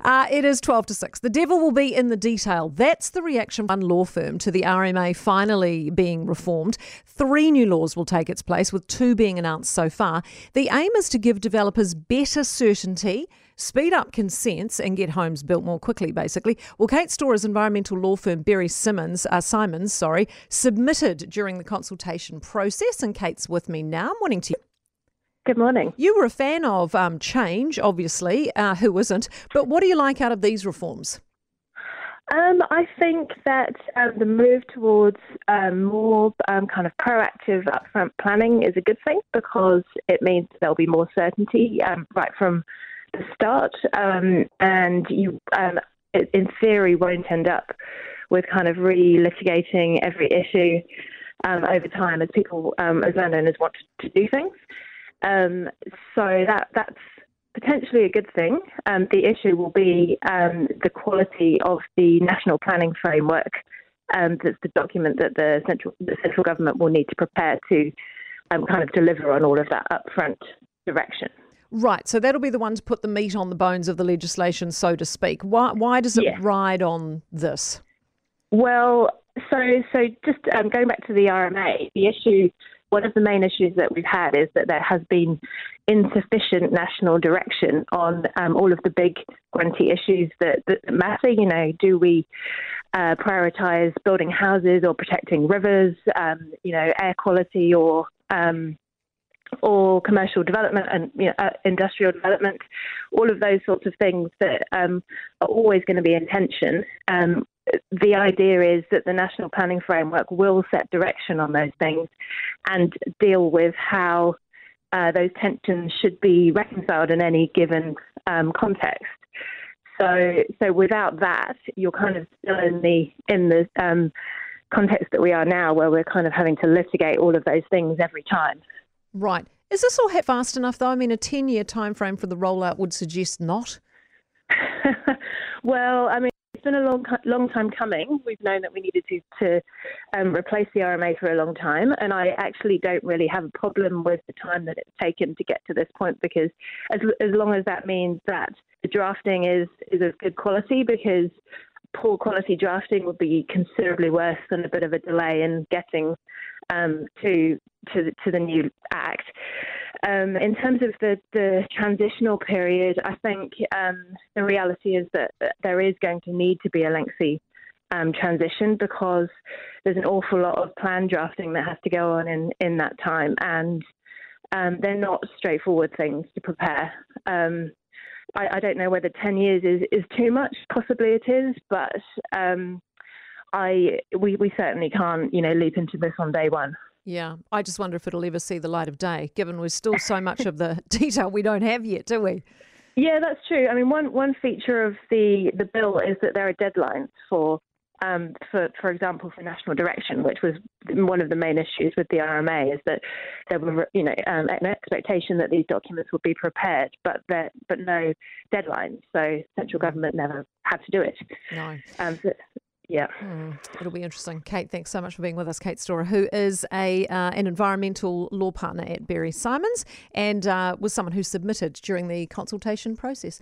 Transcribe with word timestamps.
Uh, 0.00 0.26
it 0.30 0.44
is 0.44 0.60
12 0.60 0.86
to 0.86 0.94
6. 0.94 1.20
The 1.20 1.30
devil 1.30 1.58
will 1.58 1.72
be 1.72 1.94
in 1.94 2.08
the 2.08 2.16
detail. 2.16 2.68
That's 2.68 3.10
the 3.10 3.22
reaction 3.22 3.66
from 3.66 3.80
one 3.80 3.88
law 3.88 4.04
firm 4.04 4.38
to 4.38 4.50
the 4.50 4.62
RMA 4.62 5.14
finally 5.16 5.90
being 5.90 6.26
reformed. 6.26 6.76
Three 7.04 7.50
new 7.50 7.66
laws 7.66 7.96
will 7.96 8.04
take 8.04 8.30
its 8.30 8.42
place, 8.42 8.72
with 8.72 8.86
two 8.86 9.14
being 9.14 9.38
announced 9.38 9.72
so 9.72 9.90
far. 9.90 10.22
The 10.52 10.68
aim 10.72 10.90
is 10.96 11.08
to 11.10 11.18
give 11.18 11.40
developers 11.40 11.94
better 11.94 12.44
certainty 12.44 13.26
speed 13.56 13.92
up 13.92 14.12
consents 14.12 14.78
and 14.78 14.96
get 14.96 15.10
homes 15.10 15.42
built 15.42 15.64
more 15.64 15.80
quickly, 15.80 16.12
basically. 16.12 16.58
Well, 16.78 16.88
Kate 16.88 17.10
Storer's 17.10 17.44
environmental 17.44 17.98
law 17.98 18.16
firm 18.16 18.42
Berry 18.42 18.68
Simmons, 18.68 19.26
uh, 19.30 19.40
Simons, 19.40 19.92
sorry, 19.92 20.28
submitted 20.48 21.30
during 21.30 21.58
the 21.58 21.64
consultation 21.64 22.38
process, 22.40 23.02
and 23.02 23.14
Kate's 23.14 23.48
with 23.48 23.68
me 23.68 23.82
now. 23.82 24.12
Morning 24.20 24.42
to 24.42 24.50
you. 24.50 24.75
Good 25.46 25.58
morning. 25.58 25.92
You 25.96 26.16
were 26.16 26.24
a 26.24 26.30
fan 26.30 26.64
of 26.64 26.92
um, 26.96 27.20
change, 27.20 27.78
obviously. 27.78 28.50
Uh, 28.56 28.74
who 28.74 28.98
isn't? 28.98 29.28
But 29.54 29.68
what 29.68 29.80
do 29.80 29.86
you 29.86 29.94
like 29.94 30.20
out 30.20 30.32
of 30.32 30.42
these 30.42 30.66
reforms? 30.66 31.20
Um, 32.34 32.62
I 32.72 32.88
think 32.98 33.30
that 33.44 33.76
um, 33.94 34.14
the 34.18 34.24
move 34.24 34.66
towards 34.74 35.20
um, 35.46 35.84
more 35.84 36.34
um, 36.48 36.66
kind 36.66 36.84
of 36.84 36.92
proactive 37.00 37.62
upfront 37.66 38.10
planning 38.20 38.64
is 38.64 38.72
a 38.76 38.80
good 38.80 38.96
thing 39.06 39.20
because 39.32 39.84
it 40.08 40.20
means 40.20 40.48
there'll 40.60 40.74
be 40.74 40.88
more 40.88 41.08
certainty 41.14 41.80
um, 41.80 42.08
right 42.16 42.32
from 42.36 42.64
the 43.12 43.22
start, 43.32 43.72
um, 43.96 44.46
and 44.58 45.06
you, 45.08 45.40
in 46.12 46.48
theory, 46.60 46.96
won't 46.96 47.30
end 47.30 47.46
up 47.46 47.70
with 48.30 48.44
kind 48.52 48.66
of 48.66 48.78
re-litigating 48.78 50.00
every 50.02 50.26
issue 50.26 50.80
over 51.46 51.86
time 51.86 52.20
as 52.20 52.28
people, 52.34 52.74
as 52.78 53.14
landowners, 53.14 53.54
want 53.60 53.74
to 54.00 54.08
do 54.08 54.26
things. 54.28 54.52
Um, 55.26 55.68
so 56.14 56.44
that 56.46 56.68
that's 56.74 56.96
potentially 57.54 58.04
a 58.04 58.08
good 58.08 58.28
thing. 58.34 58.60
Um, 58.86 59.08
the 59.10 59.24
issue 59.24 59.56
will 59.56 59.70
be 59.70 60.18
um, 60.30 60.68
the 60.82 60.90
quality 60.90 61.58
of 61.64 61.78
the 61.96 62.20
national 62.20 62.58
planning 62.58 62.92
framework. 63.02 63.50
Um, 64.16 64.38
that's 64.42 64.56
the 64.62 64.68
document 64.74 65.18
that 65.18 65.34
the 65.34 65.62
central 65.66 65.94
the 66.00 66.16
central 66.22 66.44
government 66.44 66.78
will 66.78 66.90
need 66.90 67.08
to 67.08 67.16
prepare 67.16 67.58
to 67.70 67.90
um, 68.52 68.64
kind 68.66 68.82
of 68.82 68.92
deliver 68.92 69.32
on 69.32 69.44
all 69.44 69.58
of 69.58 69.66
that 69.70 69.86
upfront 69.92 70.36
direction. 70.86 71.28
Right, 71.72 72.06
so 72.06 72.20
that'll 72.20 72.40
be 72.40 72.50
the 72.50 72.60
one 72.60 72.76
to 72.76 72.82
put 72.82 73.02
the 73.02 73.08
meat 73.08 73.34
on 73.34 73.50
the 73.50 73.56
bones 73.56 73.88
of 73.88 73.96
the 73.96 74.04
legislation, 74.04 74.70
so 74.70 74.94
to 74.94 75.04
speak. 75.04 75.42
Why, 75.42 75.72
why 75.72 76.00
does 76.00 76.16
it 76.16 76.24
yeah. 76.24 76.38
ride 76.40 76.80
on 76.80 77.22
this? 77.32 77.80
Well, 78.52 79.10
so 79.50 79.56
so 79.92 80.06
just 80.24 80.38
um, 80.54 80.68
going 80.68 80.86
back 80.86 81.04
to 81.08 81.12
the 81.12 81.26
RMA, 81.26 81.90
the 81.94 82.06
issue 82.06 82.48
one 82.90 83.04
of 83.04 83.14
the 83.14 83.20
main 83.20 83.42
issues 83.42 83.74
that 83.76 83.92
we've 83.92 84.04
had 84.04 84.36
is 84.36 84.48
that 84.54 84.68
there 84.68 84.82
has 84.82 85.00
been 85.10 85.40
insufficient 85.88 86.72
national 86.72 87.18
direction 87.18 87.84
on 87.92 88.24
um, 88.40 88.56
all 88.56 88.72
of 88.72 88.78
the 88.84 88.90
big 88.90 89.16
grunty 89.52 89.90
issues 89.90 90.30
that, 90.40 90.62
that 90.66 90.78
matter. 90.90 91.28
You 91.28 91.46
know, 91.46 91.72
do 91.78 91.98
we 91.98 92.26
uh, 92.94 93.16
prioritise 93.16 93.92
building 94.04 94.30
houses 94.30 94.82
or 94.86 94.94
protecting 94.94 95.46
rivers? 95.46 95.96
Um, 96.14 96.52
you 96.62 96.72
know, 96.72 96.92
air 97.00 97.14
quality 97.18 97.74
or 97.74 98.06
um, 98.30 98.78
or 99.62 100.00
commercial 100.00 100.42
development 100.42 100.86
and 100.90 101.10
you 101.14 101.26
know, 101.26 101.34
uh, 101.38 101.50
industrial 101.64 102.12
development, 102.12 102.60
all 103.12 103.30
of 103.30 103.40
those 103.40 103.60
sorts 103.64 103.86
of 103.86 103.94
things 104.00 104.28
that 104.40 104.62
um, 104.72 105.02
are 105.40 105.48
always 105.48 105.82
going 105.86 105.96
to 105.96 106.02
be 106.02 106.14
in 106.14 106.26
tension. 106.26 106.84
Um, 107.08 107.46
the 107.90 108.14
idea 108.14 108.76
is 108.76 108.84
that 108.90 109.04
the 109.04 109.12
national 109.12 109.48
planning 109.48 109.80
framework 109.84 110.30
will 110.30 110.62
set 110.70 110.88
direction 110.90 111.40
on 111.40 111.52
those 111.52 111.72
things 111.78 112.08
and 112.68 112.92
deal 113.20 113.50
with 113.50 113.74
how 113.76 114.34
uh, 114.92 115.12
those 115.12 115.30
tensions 115.40 115.92
should 116.00 116.20
be 116.20 116.52
reconciled 116.52 117.10
in 117.10 117.20
any 117.20 117.50
given 117.54 117.94
um, 118.26 118.52
context. 118.56 119.04
So, 120.00 120.42
so 120.62 120.72
without 120.72 121.20
that, 121.20 121.54
you're 121.76 121.92
kind 121.92 122.16
of 122.16 122.26
still 122.42 122.58
in 122.58 122.82
the 122.82 123.12
in 123.28 123.48
the 123.48 123.68
um, 123.82 124.12
context 124.72 125.06
that 125.12 125.22
we 125.22 125.32
are 125.32 125.44
now, 125.44 125.72
where 125.72 125.90
we're 125.90 126.04
kind 126.04 126.26
of 126.26 126.32
having 126.32 126.56
to 126.56 126.66
litigate 126.66 127.18
all 127.18 127.34
of 127.34 127.44
those 127.44 127.62
things 127.70 127.96
every 127.98 128.22
time. 128.24 128.60
Right. 129.14 129.46
Is 129.70 129.80
this 129.80 129.98
all 129.98 130.08
fast 130.22 130.56
enough, 130.56 130.78
though? 130.78 130.88
I 130.88 130.96
mean, 130.96 131.10
a 131.10 131.16
ten-year 131.16 131.64
time 131.64 131.94
frame 131.94 132.16
for 132.16 132.26
the 132.26 132.36
rollout 132.36 132.78
would 132.78 132.92
suggest 132.92 133.40
not. 133.40 133.80
well, 135.62 136.08
I 136.08 136.20
mean 136.20 136.30
been 136.62 136.74
a 136.74 136.80
long, 136.80 137.04
long 137.24 137.48
time 137.48 137.70
coming. 137.70 138.18
We've 138.24 138.40
known 138.42 138.62
that 138.62 138.72
we 138.72 138.80
needed 138.80 139.04
to, 139.08 139.20
to 139.40 139.62
um, 140.16 140.34
replace 140.34 140.66
the 140.74 140.80
RMA 140.80 141.18
for 141.18 141.32
a 141.32 141.36
long 141.36 141.54
time, 141.54 141.94
and 142.00 142.12
I 142.12 142.28
actually 142.38 142.78
don't 142.78 143.02
really 143.04 143.26
have 143.26 143.44
a 143.44 143.50
problem 143.50 144.04
with 144.04 144.20
the 144.26 144.34
time 144.42 144.64
that 144.66 144.78
it's 144.78 144.90
taken 145.00 145.34
to 145.36 145.44
get 145.44 145.60
to 145.66 145.74
this 145.74 145.88
point 145.96 146.20
because 146.20 146.50
as, 146.92 147.00
as 147.20 147.30
long 147.32 147.54
as 147.54 147.64
that 147.64 147.86
means 147.86 148.20
that 148.26 148.52
the 148.82 148.88
drafting 148.88 149.44
is, 149.44 149.68
is 149.90 150.02
of 150.02 150.16
good 150.18 150.36
quality, 150.36 150.82
because 150.82 151.30
poor 152.00 152.16
quality 152.18 152.56
drafting 152.56 153.04
would 153.06 153.18
be 153.18 153.46
considerably 153.48 154.10
worse 154.10 154.38
than 154.50 154.64
a 154.64 154.68
bit 154.68 154.82
of 154.82 154.92
a 154.92 154.98
delay 154.98 155.42
in 155.42 155.66
getting 155.70 156.14
um, 156.70 157.06
to 157.22 157.58
to 157.94 158.02
the, 158.04 158.12
to 158.24 158.30
the 158.30 158.38
new 158.38 158.70
act. 158.92 159.22
Um, 160.06 160.36
in 160.36 160.54
terms 160.56 160.82
of 160.82 160.90
the, 161.00 161.16
the 161.32 161.66
transitional 161.76 162.36
period, 162.38 162.98
I 163.04 163.14
think 163.16 163.52
um, 163.74 164.04
the 164.34 164.44
reality 164.44 164.96
is 164.96 165.06
that 165.12 165.30
there 165.62 165.80
is 165.80 165.94
going 166.02 166.20
to 166.22 166.32
need 166.32 166.58
to 166.62 166.70
be 166.70 166.84
a 166.84 166.90
lengthy 166.90 167.40
um, 167.92 168.12
transition 168.12 168.76
because 168.76 169.28
there's 169.84 169.96
an 169.96 170.04
awful 170.04 170.40
lot 170.40 170.58
of 170.58 170.74
plan 170.76 171.06
drafting 171.06 171.52
that 171.52 171.66
has 171.66 171.78
to 171.84 171.90
go 171.90 172.12
on 172.12 172.28
in, 172.28 172.50
in 172.60 172.76
that 172.78 172.98
time, 173.02 173.34
and 173.40 173.82
um, 174.52 174.78
they're 174.80 174.98
not 174.98 175.22
straightforward 175.38 175.92
things 175.96 176.26
to 176.34 176.40
prepare. 176.40 176.92
I, 178.36 178.56
I, 178.56 178.60
don't 178.60 178.76
know 178.76 178.90
whether 178.90 179.10
10 179.22 179.36
years 179.36 179.62
is, 179.64 179.86
is 179.90 180.04
too 180.16 180.30
much, 180.30 180.54
possibly 180.72 181.08
it 181.08 181.22
is, 181.30 181.54
but 181.70 181.92
um, 182.36 182.80
I 183.52 184.00
we, 184.18 184.36
we 184.36 184.52
certainly 184.56 184.90
can't 184.90 185.32
you 185.32 185.40
know 185.40 185.52
leap 185.52 185.76
into 185.76 185.96
this 185.98 186.12
on 186.18 186.32
day 186.32 186.48
one. 186.48 186.76
Yeah, 187.04 187.36
I 187.52 187.62
just 187.62 187.78
wonder 187.78 187.96
if 187.96 188.06
it'll 188.06 188.24
ever 188.24 188.38
see 188.38 188.58
the 188.58 188.68
light 188.68 188.88
of 188.88 188.98
day, 188.98 189.30
given 189.34 189.60
we're 189.60 189.68
still 189.68 189.98
so 189.98 190.20
much 190.20 190.44
of 190.44 190.58
the 190.58 190.80
detail 190.88 191.30
we 191.30 191.42
don't 191.42 191.62
have 191.62 191.84
yet, 191.84 192.04
do 192.04 192.20
we? 192.20 192.42
Yeah, 192.96 193.20
that's 193.20 193.40
true. 193.46 193.68
I 193.68 193.74
mean, 193.74 193.88
one 193.88 194.12
one 194.12 194.34
feature 194.40 194.84
of 194.84 194.96
the 195.10 195.50
the 195.56 195.68
bill 195.72 195.98
is 195.98 196.16
that 196.22 196.32
there 196.34 196.48
are 196.48 196.54
deadlines 196.54 197.08
for. 197.28 197.60
Um, 198.02 198.34
for 198.50 198.68
for 198.80 198.90
example, 198.90 199.32
for 199.34 199.42
national 199.42 199.74
direction, 199.74 200.22
which 200.22 200.38
was 200.42 200.54
one 200.90 201.20
of 201.20 201.28
the 201.28 201.36
main 201.36 201.58
issues 201.58 201.94
with 201.96 202.06
the 202.10 202.18
RMA, 202.18 202.74
is 202.74 202.80
that 202.86 203.00
there 203.48 203.58
were 203.58 203.88
you 203.94 204.02
know 204.02 204.14
um, 204.26 204.48
an 204.48 204.66
expectation 204.66 205.38
that 205.38 205.50
these 205.50 205.64
documents 205.68 206.12
would 206.12 206.22
be 206.22 206.34
prepared, 206.34 206.90
but 207.04 207.22
there, 207.28 207.50
but 207.68 207.80
no 207.80 208.12
deadlines. 208.52 209.00
So 209.12 209.42
central 209.58 209.80
government 209.80 210.14
never 210.14 210.46
had 210.64 210.78
to 210.78 210.90
do 210.90 211.00
it. 211.00 211.14
No. 211.52 211.78
Um, 211.98 212.18
so, 212.22 212.32
yeah. 212.88 213.08
Mm, 213.20 213.58
it'll 213.80 213.90
be 213.90 214.02
interesting. 214.02 214.40
Kate, 214.42 214.70
thanks 214.70 214.90
so 214.90 215.00
much 215.00 215.16
for 215.16 215.22
being 215.22 215.34
with 215.34 215.48
us. 215.48 215.58
Kate 215.58 215.80
Storer, 215.80 216.04
who 216.04 216.28
is 216.32 216.64
a 216.72 217.06
uh, 217.08 217.30
an 217.30 217.46
environmental 217.46 218.28
law 218.30 218.52
partner 218.52 218.84
at 218.86 219.06
Berry 219.06 219.32
Simons 219.32 219.84
and 220.14 220.46
uh, 220.46 220.76
was 220.78 220.92
someone 220.92 221.12
who 221.12 221.24
submitted 221.24 221.74
during 221.74 222.06
the 222.06 222.26
consultation 222.26 222.96
process. 222.96 223.40